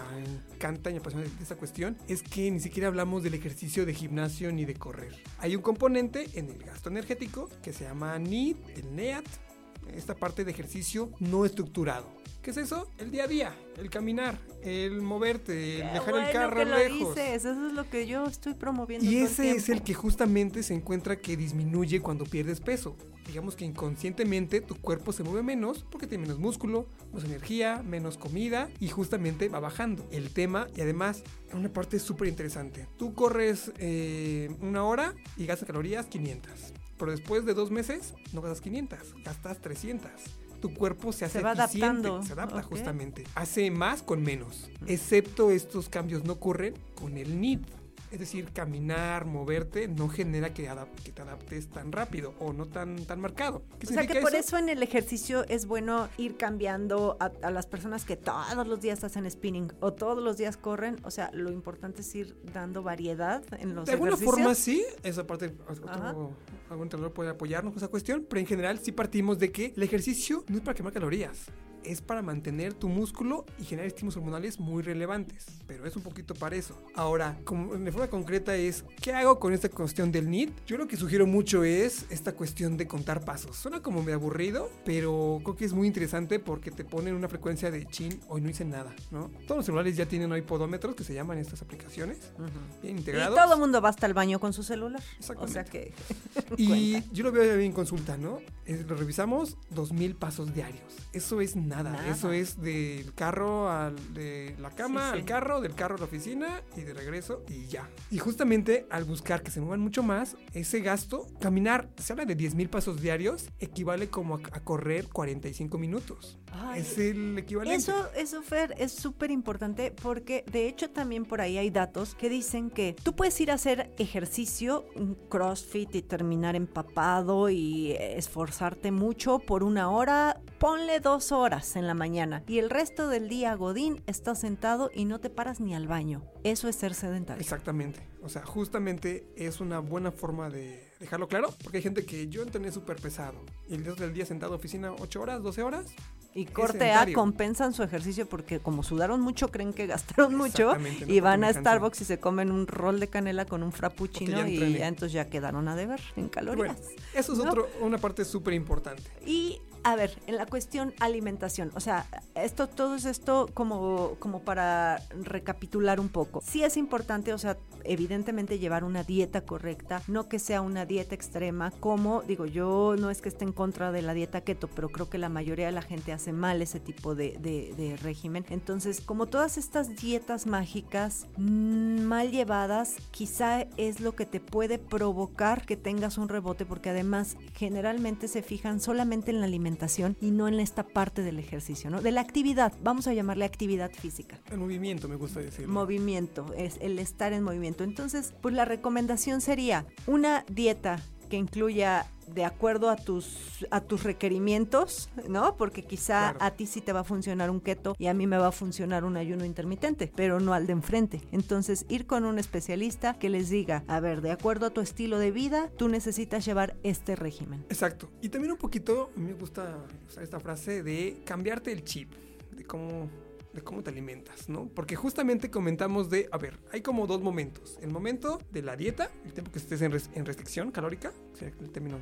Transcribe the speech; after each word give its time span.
encanta 0.55 0.89
y 0.89 0.95
me 0.95 1.01
apasiona 1.01 1.27
de 1.27 1.43
esta 1.43 1.57
cuestión 1.57 1.99
es 2.09 2.23
que 2.23 2.51
ni 2.51 2.61
siquiera 2.61 2.89
hablamos 2.89 3.23
del 3.23 3.35
ejercicio 3.35 3.85
de 3.85 3.93
gimnasio 3.93 4.51
ni 4.51 4.65
de 4.65 4.75
correr. 4.77 5.15
Hay 5.41 5.55
un 5.57 5.61
componente 5.63 6.27
en 6.35 6.49
el 6.49 6.59
gasto 6.63 6.89
energético 6.89 7.51
que 7.63 7.75
se 7.75 7.85
llama 7.85 8.19
NEAT, 8.19 8.57
el 8.79 8.97
NEAT, 8.97 9.27
esta 9.95 10.15
parte 10.15 10.45
de 10.45 10.51
ejercicio 10.51 11.11
no 11.21 11.45
estructurado. 11.45 12.07
¿Qué 12.43 12.53
es 12.53 12.57
eso? 12.57 12.89
El 12.99 13.11
día 13.11 13.25
a 13.25 13.27
día, 13.27 13.55
el 13.77 13.91
caminar, 13.91 14.39
el 14.63 15.03
moverte, 15.03 15.81
el 15.81 15.83
Qué 15.83 15.93
dejar 15.93 16.11
bueno 16.13 16.27
el 16.29 16.33
carro 16.33 16.57
que 16.57 16.65
lo 16.65 16.79
lejos. 16.79 17.15
dices, 17.15 17.45
eso 17.45 17.67
es 17.67 17.73
lo 17.73 17.91
que 17.91 18.07
yo 18.07 18.25
estoy 18.27 18.55
promoviendo. 18.55 19.05
Y 19.05 19.17
todo 19.17 19.25
ese 19.27 19.51
es 19.51 19.69
el 19.69 19.83
que 19.83 19.93
justamente 19.93 20.63
se 20.63 20.73
encuentra 20.75 21.17
que 21.17 21.37
disminuye 21.37 22.01
cuando 22.01 22.25
pierdes 22.25 22.61
peso. 22.61 22.97
Digamos 23.27 23.57
que 23.57 23.67
inconscientemente 23.67 24.63
tu 24.63 24.77
cuerpo 24.77 25.13
se 25.13 25.23
mueve 25.23 25.43
menos 25.43 25.85
porque 25.91 26.07
tiene 26.07 26.23
menos 26.23 26.39
músculo, 26.39 26.87
menos 27.09 27.25
energía, 27.25 27.83
menos 27.83 28.17
comida 28.17 28.71
y 28.81 28.89
justamente 28.89 29.51
va 29.51 29.61
bajando 29.61 30.09
el 30.11 30.31
tema. 30.31 30.69
Y 30.75 30.81
además, 30.81 31.25
una 31.53 31.71
parte 31.71 31.99
súper 31.99 32.29
interesante. 32.29 32.87
Tú 32.97 33.13
corres 33.13 33.73
eh, 33.79 34.49
una 34.63 34.85
hora 34.85 35.15
y 35.37 35.45
gastas 35.45 35.67
calorías 35.67 36.07
500. 36.07 36.73
Pero 36.99 37.11
después 37.13 37.45
de 37.45 37.55
dos 37.55 37.71
meses 37.71 38.15
no 38.33 38.41
gastas 38.43 38.61
500, 38.61 38.99
gastas 39.25 39.59
300. 39.61 40.11
Tu 40.61 40.75
cuerpo 40.75 41.13
se 41.13 41.25
hace 41.25 41.41
va 41.41 41.53
eficiente, 41.53 41.87
adaptando. 41.87 42.23
se 42.25 42.33
adapta 42.33 42.63
justamente. 42.63 43.25
Hace 43.37 43.71
más 43.71 44.03
con 44.03 44.23
menos. 44.23 44.69
Excepto 44.87 45.51
estos 45.53 45.89
cambios 45.89 46.25
no 46.25 46.33
ocurren 46.35 46.75
con 46.97 47.17
el 47.17 47.41
NID. 47.41 47.61
Es 48.11 48.21
decir, 48.21 48.51
caminar, 48.53 49.27
moverte, 49.27 49.89
no 49.89 50.09
genera 50.09 50.55
que, 50.55 50.63
te 50.63 51.23
adaptes 51.23 51.69
tan 51.69 51.93
rápido 51.93 52.35
o 52.39 52.53
no 52.53 52.67
tan, 52.67 52.97
tan 53.05 53.21
marcado. 53.21 53.63
¿Qué 53.79 53.87
O 53.87 53.91
sea 53.91 54.07
que 54.07 54.21
por 54.21 54.35
eso 54.35 54.57
en 54.57 54.69
el 54.69 54.83
ejercicio 54.83 55.45
es 55.49 55.67
bueno 55.67 56.09
ir 56.17 56.37
cambiando 56.37 57.17
a, 57.21 57.31
a 57.43 57.51
las 57.51 57.67
personas 57.67 58.05
que 58.05 58.17
todos 58.17 58.67
los 58.67 58.81
días 58.81 59.05
hacen 59.05 59.31
spinning 59.31 59.73
o 59.81 59.93
todos 59.93 60.23
los 60.23 60.39
días 60.39 60.57
corren. 60.57 60.97
O 61.05 61.11
sea, 61.11 61.31
lo 61.33 61.51
importante 61.51 62.01
es 62.03 62.15
ir 62.15 62.37
dando 62.53 62.83
variedad 62.83 63.43
en 63.59 63.75
los 63.75 63.87
De 63.87 63.93
alguna 63.93 64.13
ejercicios. 64.13 64.35
forma 64.35 64.55
sí, 64.55 64.85
esa 65.03 65.27
parte, 65.27 65.55
otro, 65.69 66.33
algún 66.71 66.87
entrenador 66.87 67.13
puede 67.13 67.31
apoyarnos 67.31 67.73
con 67.73 67.79
esa 67.79 67.89
cuestión, 67.89 68.27
pero 68.29 68.41
en 68.41 68.47
general 68.47 68.79
sí 68.79 68.93
partimos 68.93 69.39
de 69.39 69.53
que 69.53 69.73
el 69.77 69.83
ejercicio 69.83 70.45
no 70.49 70.57
es 70.57 70.63
para 70.63 70.75
quemar 70.75 70.93
calorías, 70.93 71.47
es 71.89 72.01
para 72.03 72.23
mantener 72.23 72.75
tu 72.75 72.89
músculo 72.89 73.45
y 73.59 73.65
generar 73.65 73.87
estímulos 73.89 74.17
hormonales 74.17 74.61
muy 74.61 74.83
relevantes, 74.83 75.47
pero 75.67 75.87
es 75.87 75.97
un 75.97 76.03
poquito 76.03 76.35
para 76.35 76.55
eso. 76.57 76.77
Ahora, 76.95 77.39
como 77.45 77.75
de 77.75 77.91
forma 77.93 78.09
concreta 78.09 78.55
es, 78.57 78.85
¿qué 79.01 79.13
hago 79.13 79.39
con 79.41 79.53
esta 79.53 79.69
cuestión 79.69 80.13
del 80.13 80.31
NIT? 80.31 80.51
Yo 80.67 80.77
lo 80.77 80.87
que 80.87 80.97
sugiero 80.97 81.27
mucho 81.27 81.65
es 81.65 82.05
esta 82.11 82.33
cuestión 82.35 82.77
de 82.77 82.87
contar 82.87 83.25
pasos. 83.25 83.57
Suena 83.57 83.81
como 83.83 84.03
medio 84.03 84.17
aburrido, 84.17 84.71
pero 84.85 85.41
creo 85.43 85.57
que 85.57 85.65
es 85.65 85.73
muy 85.73 85.87
interesante 85.87 86.39
porque 86.39 86.71
te 86.71 86.85
ponen 86.85 87.15
una 87.15 87.29
frecuencia 87.29 87.71
de 87.71 87.87
chin, 87.87 88.21
hoy 88.29 88.41
no 88.41 88.51
hice 88.51 88.65
nada, 88.65 88.95
¿no? 89.11 89.31
Todos 89.47 89.59
los 89.59 89.67
celulares 89.67 89.97
ya 89.97 90.07
tienen 90.07 90.31
hoy 90.31 90.43
podómetros 90.43 90.95
que 90.95 91.05
se 91.05 91.15
llaman 91.15 91.39
estas 91.39 91.63
aplicaciones, 91.63 92.19
bien 92.83 92.97
Y 92.97 92.99
integrados. 93.01 93.35
todo 93.35 93.55
el 93.55 93.61
mundo 93.61 93.81
va 93.81 93.89
hasta 93.89 94.07
el 94.07 94.15
baño 94.15 94.39
con 94.41 94.53
su 94.53 94.63
celular. 94.63 95.03
O 95.39 95.49
sea 95.49 95.65
que. 95.65 95.93
Y 96.57 97.03
yo 97.13 97.25
lo 97.25 97.33
veo 97.33 97.59
en 97.59 97.73
consulta, 97.73 98.17
¿no? 98.17 98.41
Es- 98.67 98.87
lo 98.87 98.97
revisamos, 98.97 99.57
dos 99.71 99.93
mil 99.93 100.15
pasos 100.15 100.55
diarios. 100.55 100.83
Eso 101.13 101.41
es 101.41 101.57
nada. 101.57 101.78
Nada. 101.83 102.09
Eso 102.09 102.33
es 102.33 102.61
del 102.61 103.13
carro 103.15 103.71
al 103.71 103.97
de 104.15 104.55
la 104.59 104.71
cama 104.71 105.01
Sí, 105.01 105.13
sí. 105.15 105.19
al 105.21 105.25
carro, 105.25 105.61
del 105.61 105.75
carro 105.75 105.97
a 105.97 105.99
la 105.99 106.05
oficina 106.05 106.63
y 106.77 106.83
de 106.83 106.95
regreso 106.95 107.43
y 107.49 107.67
ya. 107.67 107.89
Y 108.11 108.19
justamente 108.19 108.87
al 108.91 109.05
buscar 109.05 109.43
que 109.43 109.51
se 109.51 109.61
muevan 109.61 109.81
mucho 109.81 110.03
más, 110.03 110.37
ese 110.55 110.81
gasto, 110.81 111.27
caminar, 111.41 111.89
se 111.97 112.13
habla 112.13 112.25
de 112.25 112.35
10 112.35 112.55
mil 112.55 112.69
pasos 112.69 113.01
diarios, 113.01 113.49
equivale 113.59 114.09
como 114.09 114.37
a, 114.37 114.41
a 114.53 114.61
correr 114.61 115.09
45 115.09 115.79
minutos. 115.79 116.39
Ay, 116.53 116.81
es 116.81 116.99
el 116.99 117.37
equivalente. 117.39 117.77
Eso, 117.77 118.09
eso, 118.17 118.43
Fer, 118.43 118.75
es 118.79 118.93
súper 118.93 119.31
importante 119.31 119.91
porque 119.91 120.45
de 120.51 120.67
hecho 120.67 120.91
también 120.91 121.25
por 121.25 121.41
ahí 121.41 121.59
hay 121.59 121.71
datos 121.71 122.15
que 122.15 122.29
dicen 122.29 122.71
que 122.71 122.97
tú 123.03 123.15
puedes 123.15 123.39
ir 123.41 123.51
a 123.51 123.55
hacer 123.55 123.93
ejercicio, 123.99 124.87
un 124.97 125.15
crossfit 125.29 125.95
y 125.95 126.03
terminar 126.03 126.57
empapado 126.57 127.51
y 127.51 127.93
esforzarte 127.99 128.91
mucho 128.91 129.39
por 129.39 129.63
una 129.63 129.91
hora, 129.91 130.41
ponle 130.59 131.01
dos 131.01 131.33
horas 131.33 131.68
en 131.77 131.87
la 131.87 131.95
mañana 131.95 132.43
y 132.47 132.59
el 132.59 132.71
resto 132.71 133.09
del 133.09 133.29
día, 133.29 133.55
Godín, 133.55 134.03
estás 134.07 134.41
sentado 134.41 134.91
y 134.95 135.05
no 135.05 135.21
te 135.21 135.31
paras 135.31 135.61
ni 135.61 135.75
al 135.75 135.89
baño. 135.89 136.23
Eso 136.45 136.69
es 136.69 136.77
ser 136.77 136.95
sedentario. 136.95 137.41
Exactamente. 137.41 138.01
O 138.23 138.29
sea, 138.29 138.45
justamente 138.45 139.27
es 139.37 139.61
una 139.61 139.79
buena 139.79 140.11
forma 140.11 140.51
de 140.51 140.89
dejarlo 141.01 141.29
claro, 141.29 141.55
porque 141.63 141.79
hay 141.79 141.83
gente 141.83 142.05
que 142.05 142.29
yo 142.29 142.43
entrené 142.43 142.73
súper 142.73 142.97
pesado 142.97 143.39
y 143.69 143.75
el 143.75 143.85
resto 143.85 144.03
del 144.03 144.13
día 144.13 144.27
sentado 144.27 144.55
en 144.55 144.59
oficina 144.59 144.93
8 144.93 145.21
horas, 145.21 145.43
12 145.43 145.63
horas. 145.63 145.87
Y 146.35 146.45
corte 146.45 146.93
A 146.93 147.11
compensan 147.15 147.73
su 147.73 147.83
ejercicio 147.83 148.29
porque 148.29 148.61
como 148.61 148.83
sudaron 148.83 149.21
mucho, 149.21 149.49
creen 149.49 149.73
que 149.73 149.87
gastaron 149.87 150.37
mucho 150.37 150.77
no 150.77 151.13
y 151.13 151.21
van 151.21 151.43
a. 151.43 151.53
Starbucks 151.53 152.03
y 152.03 152.05
se 152.05 152.21
comen 152.21 152.53
un 152.53 152.67
rol 152.67 153.01
de 153.01 153.09
canela 153.09 153.47
con 153.47 153.63
un 153.63 153.73
frappuccino 153.73 154.39
ya 154.43 154.49
y 154.49 154.79
ya 154.79 154.87
entonces 154.87 155.15
ya 155.15 155.29
quedaron 155.31 155.67
a 155.69 155.75
deber 155.75 156.01
en 156.17 156.29
calorías. 156.29 156.77
Bueno, 156.77 157.03
eso 157.15 157.33
es 157.33 157.39
¿no? 157.39 157.45
otro, 157.51 157.69
una 157.81 157.99
parte 157.99 158.25
súper 158.25 158.55
importante. 158.55 159.03
Y 159.27 159.61
a 159.89 159.97
ver, 159.97 160.19
en 160.27 160.37
la 160.37 160.45
cuestión 160.45 160.93
alimentación, 161.01 161.71
o 161.75 161.81
sea, 161.81 162.05
esto, 162.35 162.67
todo 162.67 162.97
es 162.97 163.07
esto 163.07 163.49
como, 163.55 164.17
como 164.19 164.41
para 164.41 165.01
recapitular 165.23 165.99
un 165.99 166.11
poco. 166.11 166.43
Sí 166.45 166.63
es 166.63 166.77
importante, 166.77 167.33
o 167.33 167.39
sea, 167.39 167.57
evidentemente 167.85 168.59
llevar 168.59 168.85
una 168.85 169.03
dieta 169.03 169.41
correcta, 169.41 170.03
no 170.07 170.29
que 170.29 170.39
sea 170.39 170.61
una 170.61 170.85
dieta 170.85 171.15
extrema, 171.15 171.71
como 171.71 172.21
digo, 172.21 172.45
yo 172.45 172.97
no 172.99 173.09
es 173.09 173.23
que 173.23 173.31
esté 173.31 173.47
en 173.47 173.53
contra 173.53 173.91
de 173.91 174.03
la 174.03 174.13
dieta 174.13 174.43
keto, 174.43 174.69
pero 174.69 174.91
creo 174.91 175.09
que 175.09 175.17
la 175.17 175.31
mayoría 175.31 175.65
de 175.65 175.73
la 175.73 175.81
gente 175.81 176.13
hace 176.13 176.35
mal 176.35 176.61
ese 176.61 176.81
tipo 176.81 177.15
de, 177.15 177.39
de 177.39 177.97
régimen. 178.03 178.45
Entonces, 178.51 179.01
como 179.01 179.25
todas 179.25 179.57
estas 179.57 179.97
dietas 179.97 180.47
mágicas 180.47 181.27
mm, 181.39 182.03
mal 182.03 182.31
llevadas, 182.31 182.97
quizá 183.11 183.63
es 183.79 184.01
lo 184.01 184.15
que 184.15 184.27
te 184.27 184.41
puede 184.41 184.79
provocar 184.79 185.65
que 185.65 185.79
tengas 185.79 186.19
un 186.19 186.29
rebote, 186.29 186.67
porque 186.67 186.91
además 186.91 187.39
generalmente 187.55 188.29
se 188.29 188.43
fijan 188.43 188.81
solamente 188.83 189.31
en 189.31 189.41
la 189.41 189.47
alimentación 189.47 189.78
y 190.21 190.31
no 190.31 190.49
en 190.49 190.61
esta 190.61 190.83
parte 190.83 191.23
del 191.23 191.39
ejercicio, 191.39 191.91
¿no? 191.91 192.01
De 192.01 192.11
la 192.11 192.21
actividad, 192.21 192.73
vamos 192.83 193.07
a 193.07 193.15
llamarle 193.15 193.45
actividad 193.45 193.91
física. 193.93 194.39
El 194.51 194.59
movimiento, 194.59 195.09
me 195.09 195.17
gusta 195.17 195.41
decir. 195.41 195.69
Movimiento, 195.69 196.53
es 196.57 196.79
el 196.81 196.99
estar 196.99 197.33
en 197.33 197.43
movimiento. 197.43 197.85
Entonces, 197.85 198.35
pues 198.41 198.55
la 198.55 198.65
recomendación 198.65 199.41
sería 199.41 199.87
una 200.07 200.45
dieta 200.51 201.01
que 201.29 201.37
incluya 201.37 202.07
de 202.35 202.45
acuerdo 202.45 202.91
a 202.91 202.97
tus 202.97 203.67
a 203.71 203.81
tus 203.81 204.05
requerimientos, 204.05 205.09
¿no? 205.29 205.57
Porque 205.57 205.83
quizá 205.83 206.37
a 206.41 206.51
ti 206.53 206.67
sí 206.67 206.81
te 206.81 206.93
va 206.93 207.01
a 207.01 207.05
funcionar 207.05 207.51
un 207.51 207.61
keto 207.61 207.95
y 207.99 208.07
a 208.07 208.15
mí 208.15 208.27
me 208.27 208.39
va 208.39 208.49
a 208.49 208.53
funcionar 208.53 209.05
un 209.05 209.17
ayuno 209.17 209.45
intermitente, 209.45 210.13
pero 210.15 210.41
no 210.41 210.55
al 210.55 210.67
de 210.67 210.73
enfrente. 210.73 211.23
Entonces, 211.33 211.87
ir 211.89 212.07
con 212.07 212.25
un 212.25 212.39
especialista 212.39 213.15
que 213.15 213.29
les 213.29 213.51
diga, 213.51 213.85
a 213.89 214.01
ver, 214.01 214.21
de 214.21 214.31
acuerdo 214.31 214.67
a 214.67 214.71
tu 214.71 214.81
estilo 214.81 215.19
de 215.19 215.31
vida, 215.31 215.71
tú 215.77 215.89
necesitas 215.89 216.45
llevar 216.45 216.77
este 216.83 217.17
régimen. 217.17 217.65
Exacto. 217.69 218.11
Y 218.21 218.29
también 218.29 218.53
un 218.53 218.59
poquito, 218.59 219.11
me 219.17 219.33
gusta 219.33 219.85
usar 220.09 220.23
esta 220.23 220.41
frase 220.41 220.83
de 220.83 221.23
cambiarte 221.25 221.73
el 221.73 221.85
chip, 221.85 222.13
de 222.53 222.65
cómo 222.65 223.09
de 223.53 223.63
cómo 223.63 223.83
te 223.83 223.91
alimentas, 223.91 224.49
¿no? 224.49 224.69
Porque 224.69 224.97
justamente 224.97 225.51
comentamos 225.51 226.11
de, 226.11 226.29
a 226.33 226.39
ver, 226.39 226.59
hay 226.73 226.83
como 226.83 227.07
dos 227.07 227.21
momentos. 227.21 227.79
El 227.81 227.91
momento 227.91 228.41
de 228.51 228.63
la 228.63 228.77
dieta, 228.77 229.11
el 229.25 229.33
tiempo 229.33 229.51
que 229.51 229.59
estés 229.59 229.83
en, 229.83 229.93
restricción 229.93 230.71
calórica, 230.71 231.13
sea, 231.35 231.49
el 231.49 231.71
término... 231.71 231.99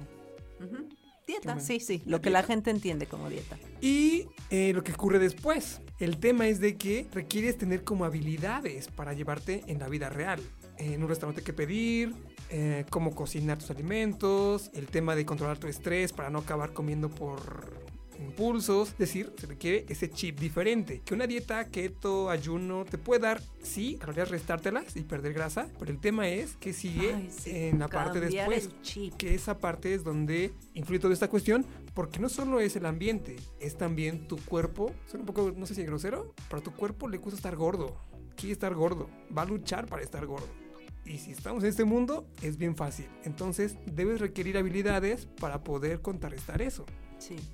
Dieta, 1.27 1.59
sí, 1.59 1.81
sí, 1.81 2.03
lo 2.07 2.21
que 2.21 2.31
la 2.31 2.45
gente 2.45 2.71
entiende 2.71 3.07
como 3.07 3.29
dieta. 3.29 3.59
Y 3.81 4.29
eh, 4.51 4.73
lo 4.73 4.85
que 4.85 4.93
ocurre 4.93 5.19
después. 5.19 5.81
El 5.99 6.19
tema 6.19 6.47
es 6.47 6.61
de 6.61 6.77
que 6.77 7.09
requieres 7.13 7.59
tener 7.59 7.83
como 7.83 8.05
habilidades 8.05 8.87
para 8.89 9.13
llevarte 9.13 9.65
en 9.67 9.81
la 9.81 9.89
vida 9.89 10.09
real. 10.09 10.41
En 10.79 11.03
un 11.03 11.09
restaurante 11.09 11.43
que 11.43 11.53
pedir, 11.53 12.15
eh, 12.49 12.85
cómo 12.91 13.13
cocinar 13.13 13.59
tus 13.59 13.71
alimentos, 13.71 14.71
el 14.75 14.87
tema 14.87 15.17
de 15.17 15.27
controlar 15.27 15.59
tu 15.59 15.67
estrés 15.67 16.13
para 16.13 16.31
no 16.31 16.39
acabar 16.39 16.73
comiendo 16.73 17.09
por 17.09 17.86
impulsos, 18.21 18.91
es 18.91 18.99
decir, 18.99 19.33
se 19.37 19.47
requiere 19.47 19.87
ese 19.89 20.11
chip 20.11 20.39
diferente. 20.39 21.03
Que 21.05 21.15
una 21.15 21.27
dieta 21.27 21.65
keto, 21.67 22.31
ayuno, 22.31 22.85
te 22.85 22.99
puede 22.99 23.21
dar, 23.21 23.43
sí, 23.63 23.97
calorías 23.99 24.31
restártelas 24.31 24.97
y 24.97 25.03
perder 25.03 25.33
grasa, 25.33 25.69
pero 25.79 25.91
el 25.91 25.99
tema 25.99 26.29
es 26.29 26.57
que 26.57 26.73
sigue 26.73 27.29
en 27.47 27.79
la 27.79 27.89
parte 27.89 28.21
después, 28.21 28.71
que 29.17 29.35
esa 29.35 29.59
parte 29.59 29.95
es 29.95 30.05
donde 30.05 30.53
influye 30.75 31.01
toda 31.01 31.15
esta 31.15 31.29
cuestión, 31.29 31.67
porque 31.95 32.19
no 32.19 32.29
solo 32.29 32.61
es 32.61 32.77
el 32.77 32.87
ambiente, 32.87 33.37
es 33.61 33.77
también 33.77 34.29
tu 34.29 34.37
cuerpo, 34.37 34.93
suena 35.07 35.23
un 35.23 35.27
poco, 35.27 35.53
no 35.57 35.67
sé 35.67 35.75
si 35.75 35.81
es 35.83 35.87
grosero, 35.87 36.35
pero 36.49 36.61
a 36.61 36.63
tu 36.63 36.73
cuerpo 36.73 37.09
le 37.09 37.19
gusta 37.19 37.37
estar 37.37 37.57
gordo, 37.57 37.97
quiere 38.37 38.53
estar 38.53 38.75
gordo, 38.75 39.09
va 39.37 39.43
a 39.43 39.47
luchar 39.47 39.87
para 39.87 40.03
estar 40.03 40.27
gordo. 40.27 40.49
Y 41.07 41.19
si 41.19 41.31
estamos 41.31 41.63
en 41.63 41.71
este 41.71 41.85
mundo, 41.85 42.27
es 42.43 42.57
bien 42.57 42.75
fácil. 42.75 43.07
Entonces, 43.25 43.77
debes 43.87 44.21
requerir 44.21 44.59
habilidades 44.59 45.27
para 45.41 45.63
poder 45.63 46.01
contrarrestar 46.01 46.61
eso. 46.63 46.85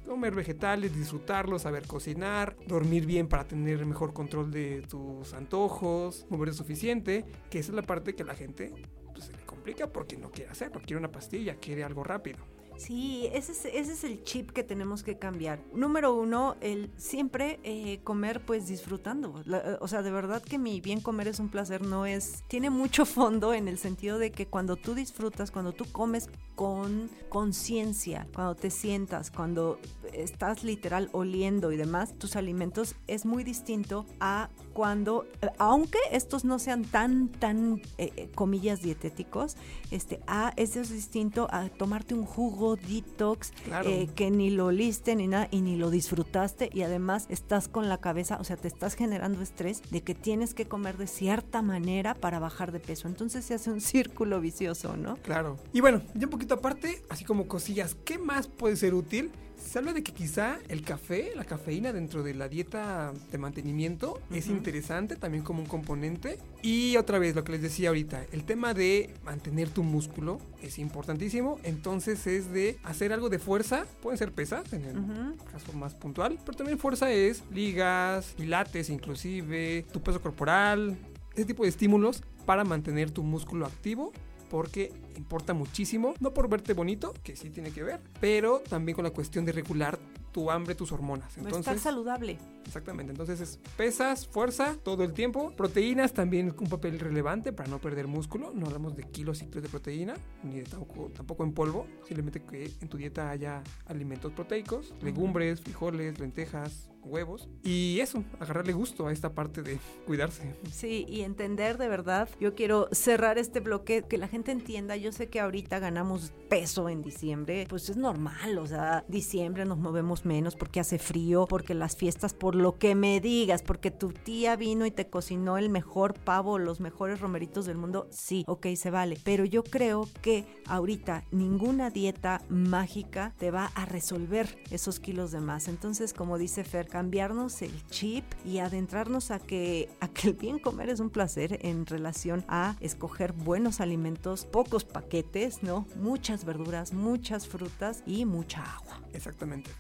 Comer 0.06 0.34
vegetales, 0.34 0.94
disfrutarlos, 0.94 1.62
saber 1.62 1.86
cocinar, 1.86 2.56
dormir 2.66 3.06
bien 3.06 3.28
para 3.28 3.46
tener 3.46 3.84
mejor 3.86 4.12
control 4.12 4.50
de 4.50 4.82
tus 4.82 5.32
antojos, 5.34 6.26
mover 6.28 6.52
suficiente, 6.54 7.24
que 7.50 7.58
esa 7.58 7.72
es 7.72 7.76
la 7.76 7.82
parte 7.82 8.14
que 8.14 8.24
la 8.24 8.34
gente 8.34 8.72
pues, 9.12 9.26
se 9.26 9.32
le 9.32 9.44
complica 9.44 9.86
porque 9.92 10.16
no 10.16 10.30
quiere 10.30 10.50
hacerlo, 10.50 10.80
quiere 10.80 10.98
una 10.98 11.12
pastilla, 11.12 11.56
quiere 11.56 11.84
algo 11.84 12.04
rápido. 12.04 12.38
Sí, 12.76 13.28
ese 13.32 13.52
es, 13.52 13.64
ese 13.66 13.92
es 13.92 14.04
el 14.04 14.24
chip 14.24 14.50
que 14.50 14.64
tenemos 14.64 15.02
que 15.02 15.18
cambiar. 15.18 15.60
Número 15.72 16.14
uno, 16.14 16.56
el 16.60 16.90
siempre 16.96 17.60
eh, 17.62 18.00
comer 18.02 18.40
pues 18.44 18.66
disfrutando. 18.66 19.42
o 19.80 19.88
sea, 19.88 20.02
de 20.02 20.10
verdad 20.10 20.42
que 20.42 20.58
mi 20.58 20.80
bien 20.80 21.00
comer 21.00 21.28
es 21.28 21.38
un 21.38 21.48
placer, 21.48 21.82
no 21.82 22.06
es... 22.06 22.42
Tiene 22.48 22.70
mucho 22.70 23.04
fondo 23.06 23.54
en 23.54 23.68
el 23.68 23.78
sentido 23.78 24.18
de 24.18 24.32
que 24.32 24.46
cuando 24.46 24.76
tú 24.76 24.94
disfrutas, 24.94 25.50
cuando 25.50 25.72
tú 25.72 25.84
comes 25.92 26.28
con 26.54 27.10
conciencia, 27.28 28.26
cuando 28.34 28.54
te 28.54 28.70
sientas, 28.70 29.30
cuando 29.30 29.78
estás 30.12 30.64
literal 30.64 31.08
oliendo 31.12 31.72
y 31.72 31.76
demás, 31.76 32.14
tus 32.18 32.36
alimentos 32.36 32.94
es 33.06 33.24
muy 33.24 33.44
distinto 33.44 34.04
a 34.20 34.50
cuando, 34.72 35.26
aunque 35.58 35.98
estos 36.10 36.44
no 36.44 36.58
sean 36.58 36.84
tan, 36.84 37.28
tan, 37.28 37.80
eh, 37.98 38.12
eh, 38.16 38.28
comillas, 38.34 38.82
dietéticos, 38.82 39.56
este, 39.90 40.20
a, 40.26 40.52
eso 40.56 40.80
es 40.80 40.90
distinto 40.90 41.46
a 41.50 41.68
tomarte 41.68 42.14
un 42.14 42.24
jugo 42.24 42.76
detox 42.76 43.52
eh, 43.84 44.08
que 44.14 44.30
ni 44.30 44.50
lo 44.50 44.66
oliste 44.66 45.14
ni 45.14 45.28
nada 45.28 45.48
y 45.50 45.60
ni 45.60 45.76
lo 45.76 45.90
disfrutaste 45.90 46.70
y 46.72 46.82
además 46.82 47.26
estás 47.28 47.68
con 47.68 47.88
la 47.88 47.98
cabeza, 47.98 48.38
o 48.40 48.44
sea, 48.44 48.56
te 48.56 48.68
estás 48.68 48.94
generando 48.94 49.42
estrés 49.42 49.82
de 49.90 50.02
que 50.02 50.14
tienes 50.14 50.54
que 50.54 50.66
comer 50.66 50.96
de 50.96 51.06
cierta 51.06 51.62
manera 51.62 52.14
para 52.14 52.38
bajar 52.38 52.72
de 52.72 52.80
peso. 52.80 53.08
Entonces 53.08 53.44
se 53.44 53.54
hace 53.54 53.70
un 53.70 53.80
círculo 53.92 54.40
vicioso, 54.40 54.96
¿no? 54.96 55.16
Claro. 55.16 55.58
Y 55.72 55.80
bueno, 55.80 56.02
ya 56.14 56.26
un 56.26 56.30
poquito 56.30 56.41
aparte, 56.50 57.02
así 57.08 57.24
como 57.24 57.48
cosillas, 57.48 57.96
¿qué 58.04 58.18
más 58.18 58.48
puede 58.48 58.76
ser 58.76 58.94
útil? 58.94 59.30
Se 59.56 59.78
habla 59.78 59.92
de 59.92 60.02
que 60.02 60.12
quizá 60.12 60.58
el 60.68 60.82
café, 60.82 61.32
la 61.36 61.44
cafeína 61.44 61.92
dentro 61.92 62.22
de 62.22 62.34
la 62.34 62.48
dieta 62.48 63.12
de 63.30 63.38
mantenimiento 63.38 64.20
es 64.32 64.48
interesante 64.48 65.14
también 65.14 65.44
como 65.44 65.60
un 65.60 65.66
componente. 65.66 66.38
Y 66.62 66.96
otra 66.96 67.18
vez 67.20 67.36
lo 67.36 67.44
que 67.44 67.52
les 67.52 67.62
decía 67.62 67.88
ahorita, 67.90 68.26
el 68.32 68.44
tema 68.44 68.74
de 68.74 69.14
mantener 69.24 69.68
tu 69.68 69.84
músculo 69.84 70.40
es 70.62 70.78
importantísimo. 70.78 71.60
Entonces 71.62 72.26
es 72.26 72.52
de 72.52 72.78
hacer 72.82 73.12
algo 73.12 73.28
de 73.28 73.38
fuerza, 73.38 73.86
pueden 74.02 74.18
ser 74.18 74.32
pesas 74.32 74.72
en 74.72 74.84
el 74.84 75.36
caso 75.52 75.72
más 75.74 75.94
puntual, 75.94 76.38
pero 76.44 76.58
también 76.58 76.78
fuerza 76.78 77.12
es 77.12 77.44
ligas, 77.52 78.34
pilates 78.36 78.90
inclusive, 78.90 79.86
tu 79.92 80.02
peso 80.02 80.20
corporal, 80.20 80.98
ese 81.34 81.44
tipo 81.44 81.62
de 81.62 81.68
estímulos 81.68 82.24
para 82.46 82.64
mantener 82.64 83.12
tu 83.12 83.22
músculo 83.22 83.64
activo 83.64 84.12
porque 84.52 84.92
importa 85.16 85.54
muchísimo, 85.54 86.12
no 86.20 86.34
por 86.34 86.46
verte 86.46 86.74
bonito, 86.74 87.14
que 87.24 87.36
sí 87.36 87.48
tiene 87.48 87.70
que 87.70 87.82
ver, 87.82 88.02
pero 88.20 88.60
también 88.68 88.94
con 88.94 89.02
la 89.02 89.10
cuestión 89.10 89.46
de 89.46 89.52
regular 89.52 89.98
tu 90.30 90.50
hambre, 90.50 90.74
tus 90.74 90.92
hormonas. 90.92 91.38
Entonces, 91.38 91.60
estar 91.60 91.78
saludable. 91.78 92.36
Exactamente, 92.66 93.12
entonces 93.12 93.40
es 93.40 93.58
pesas, 93.78 94.26
fuerza 94.26 94.76
todo 94.82 95.04
el 95.04 95.14
tiempo, 95.14 95.54
proteínas 95.56 96.12
también 96.12 96.54
un 96.58 96.68
papel 96.68 97.00
relevante 97.00 97.50
para 97.54 97.70
no 97.70 97.78
perder 97.78 98.08
músculo, 98.08 98.52
no 98.54 98.66
hablamos 98.66 98.94
de 98.94 99.04
kilos 99.04 99.40
y 99.40 99.46
kilos 99.46 99.62
de 99.62 99.70
proteína, 99.70 100.14
ni 100.42 100.60
tampoco, 100.64 101.10
tampoco 101.16 101.44
en 101.44 101.54
polvo, 101.54 101.86
simplemente 102.06 102.42
que 102.42 102.70
en 102.82 102.88
tu 102.88 102.98
dieta 102.98 103.30
haya 103.30 103.62
alimentos 103.86 104.32
proteicos, 104.32 104.92
legumbres, 105.00 105.62
frijoles, 105.62 106.18
lentejas, 106.18 106.90
huevos. 107.04 107.48
Y 107.62 108.00
eso, 108.00 108.24
agarrarle 108.40 108.72
gusto 108.72 109.06
a 109.06 109.12
esta 109.12 109.34
parte 109.34 109.62
de 109.62 109.78
cuidarse. 110.06 110.54
Sí, 110.70 111.04
y 111.08 111.22
entender 111.22 111.78
de 111.78 111.88
verdad. 111.88 112.28
Yo 112.40 112.54
quiero 112.54 112.88
cerrar 112.92 113.38
este 113.38 113.60
bloque, 113.60 114.04
que 114.08 114.18
la 114.18 114.28
gente 114.28 114.52
entienda. 114.52 114.96
Yo 114.96 115.12
sé 115.12 115.28
que 115.28 115.40
ahorita 115.40 115.78
ganamos 115.78 116.32
peso 116.48 116.88
en 116.88 117.02
diciembre, 117.02 117.66
pues 117.68 117.88
es 117.88 117.96
normal, 117.96 118.58
o 118.58 118.66
sea, 118.66 119.04
diciembre 119.08 119.64
nos 119.64 119.78
movemos 119.78 120.24
menos 120.24 120.54
porque 120.54 120.80
hace 120.80 120.98
frío, 120.98 121.46
porque 121.48 121.74
las 121.74 121.96
fiestas, 121.96 122.34
por 122.34 122.54
lo 122.54 122.78
que 122.78 122.94
me 122.94 123.20
digas, 123.20 123.62
porque 123.62 123.90
tu 123.90 124.12
tía 124.12 124.56
vino 124.56 124.84
y 124.84 124.90
te 124.90 125.08
cocinó 125.08 125.56
el 125.58 125.70
mejor 125.70 126.14
pavo, 126.14 126.58
los 126.58 126.80
mejores 126.80 127.20
romeritos 127.20 127.66
del 127.66 127.78
mundo, 127.78 128.06
sí, 128.10 128.44
ok, 128.46 128.66
se 128.76 128.90
vale. 128.90 129.18
Pero 129.24 129.44
yo 129.44 129.64
creo 129.64 130.08
que 130.20 130.44
ahorita 130.66 131.24
ninguna 131.30 131.90
dieta 131.90 132.42
mágica 132.48 133.34
te 133.38 133.50
va 133.50 133.66
a 133.74 133.86
resolver 133.86 134.58
esos 134.70 135.00
kilos 135.00 135.32
de 135.32 135.40
más. 135.40 135.68
Entonces, 135.68 136.12
como 136.12 136.38
dice 136.38 136.64
Fer, 136.64 136.88
cambiarnos 136.92 137.62
el 137.62 137.72
chip 137.86 138.22
y 138.44 138.58
adentrarnos 138.58 139.30
a 139.30 139.38
que, 139.38 139.88
a 140.00 140.08
que 140.08 140.28
el 140.28 140.34
bien 140.34 140.58
comer 140.58 140.90
es 140.90 141.00
un 141.00 141.08
placer 141.08 141.58
en 141.62 141.86
relación 141.86 142.44
a 142.48 142.76
escoger 142.80 143.32
buenos 143.32 143.80
alimentos, 143.80 144.44
pocos 144.44 144.84
paquetes, 144.84 145.62
¿no? 145.62 145.86
Muchas 145.96 146.44
verduras, 146.44 146.92
muchas 146.92 147.48
frutas 147.48 148.02
y 148.06 148.26
mucha 148.26 148.62
agua. 148.62 149.00
Exactamente. 149.14 149.70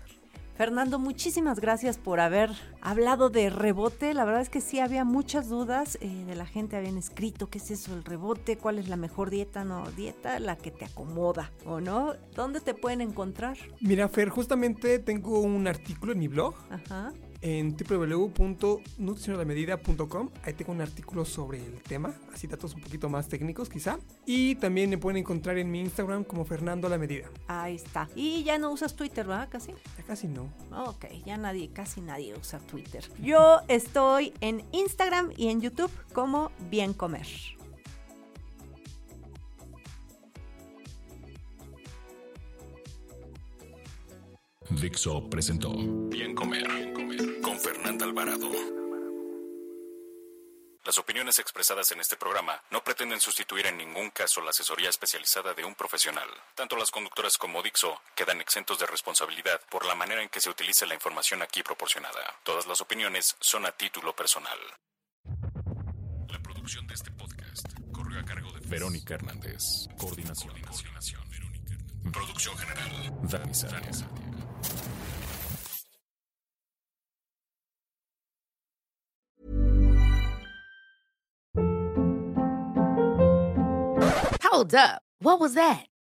Fernando, 0.56 0.98
muchísimas 0.98 1.60
gracias 1.60 1.96
por 1.96 2.20
haber 2.20 2.50
hablado 2.82 3.30
de 3.30 3.48
rebote. 3.48 4.12
La 4.12 4.24
verdad 4.24 4.42
es 4.42 4.50
que 4.50 4.60
sí 4.60 4.80
había 4.80 5.04
muchas 5.04 5.48
dudas 5.48 5.96
eh, 6.00 6.24
de 6.26 6.34
la 6.34 6.46
gente, 6.46 6.76
habían 6.76 6.98
escrito 6.98 7.48
qué 7.48 7.58
es 7.58 7.70
eso 7.70 7.94
el 7.94 8.04
rebote, 8.04 8.58
cuál 8.58 8.78
es 8.78 8.88
la 8.88 8.96
mejor 8.96 9.30
dieta, 9.30 9.64
no 9.64 9.84
dieta, 9.96 10.38
la 10.40 10.56
que 10.56 10.70
te 10.70 10.84
acomoda, 10.84 11.50
¿o 11.64 11.80
no? 11.80 12.14
¿Dónde 12.34 12.60
te 12.60 12.74
pueden 12.74 13.00
encontrar? 13.00 13.56
Mira, 13.80 14.08
Fer, 14.08 14.28
justamente 14.28 14.98
tengo 14.98 15.40
un 15.40 15.66
artículo 15.66 16.12
en 16.12 16.18
mi 16.18 16.28
blog. 16.28 16.54
En 17.42 17.76
www.nutricionalamedida.com. 17.76 20.30
Ahí 20.44 20.54
tengo 20.54 20.72
un 20.72 20.80
artículo 20.80 21.24
sobre 21.24 21.58
el 21.58 21.82
tema, 21.82 22.14
así 22.32 22.46
datos 22.46 22.74
un 22.74 22.80
poquito 22.80 23.08
más 23.08 23.28
técnicos 23.28 23.68
quizá. 23.68 23.98
Y 24.24 24.54
también 24.56 24.90
me 24.90 24.98
pueden 24.98 25.18
encontrar 25.18 25.58
en 25.58 25.70
mi 25.70 25.80
Instagram 25.80 26.24
como 26.24 26.44
Fernando 26.44 26.88
La 26.88 26.98
Medida. 26.98 27.28
Ahí 27.48 27.74
está. 27.74 28.08
Y 28.14 28.44
ya 28.44 28.58
no 28.58 28.70
usas 28.72 28.94
Twitter, 28.96 29.26
¿verdad? 29.26 29.48
Casi. 29.50 29.72
Ya 29.98 30.04
casi 30.06 30.28
no. 30.28 30.48
Ok, 30.86 31.06
ya 31.26 31.36
nadie, 31.36 31.70
casi 31.72 32.00
nadie 32.00 32.34
usa 32.34 32.60
Twitter. 32.60 33.04
Yo 33.20 33.60
estoy 33.68 34.32
en 34.40 34.64
Instagram 34.72 35.32
y 35.36 35.48
en 35.48 35.60
YouTube 35.60 35.90
como 36.12 36.50
Bien 36.70 36.94
Comer. 36.94 37.26
Dixo 44.80 45.28
presentó 45.28 45.70
Bien 46.08 46.34
Comer, 46.34 46.66
Bien 46.66 46.94
Comer 46.94 47.40
con 47.40 47.58
Fernanda 47.58 48.04
Alvarado. 48.04 48.50
Las 50.84 50.98
opiniones 50.98 51.38
expresadas 51.38 51.92
en 51.92 52.00
este 52.00 52.16
programa 52.16 52.60
no 52.70 52.82
pretenden 52.82 53.20
sustituir 53.20 53.66
en 53.66 53.76
ningún 53.76 54.10
caso 54.10 54.40
la 54.40 54.50
asesoría 54.50 54.88
especializada 54.88 55.54
de 55.54 55.64
un 55.64 55.74
profesional. 55.74 56.28
Tanto 56.54 56.76
las 56.76 56.90
conductoras 56.90 57.38
como 57.38 57.62
Dixo 57.62 58.00
quedan 58.16 58.40
exentos 58.40 58.78
de 58.78 58.86
responsabilidad 58.86 59.60
por 59.70 59.84
la 59.84 59.94
manera 59.94 60.22
en 60.22 60.28
que 60.28 60.40
se 60.40 60.50
utiliza 60.50 60.86
la 60.86 60.94
información 60.94 61.42
aquí 61.42 61.62
proporcionada. 61.62 62.36
Todas 62.42 62.66
las 62.66 62.80
opiniones 62.80 63.36
son 63.40 63.66
a 63.66 63.72
título 63.72 64.16
personal. 64.16 64.58
La 66.28 66.40
producción 66.40 66.86
de 66.86 66.94
este 66.94 67.10
podcast 67.12 67.66
corrió 67.92 68.18
a 68.18 68.24
cargo 68.24 68.50
de 68.52 68.66
Verónica 68.66 69.14
Hernández. 69.14 69.86
Coordinación. 69.98 70.60
Coordinación. 70.60 71.51
Producción 72.10 72.56
general. 72.56 72.82
Dani. 73.30 73.52
Hold 84.42 84.74
up. 84.74 85.02
What 85.20 85.40
was 85.40 85.54
that? 85.54 85.91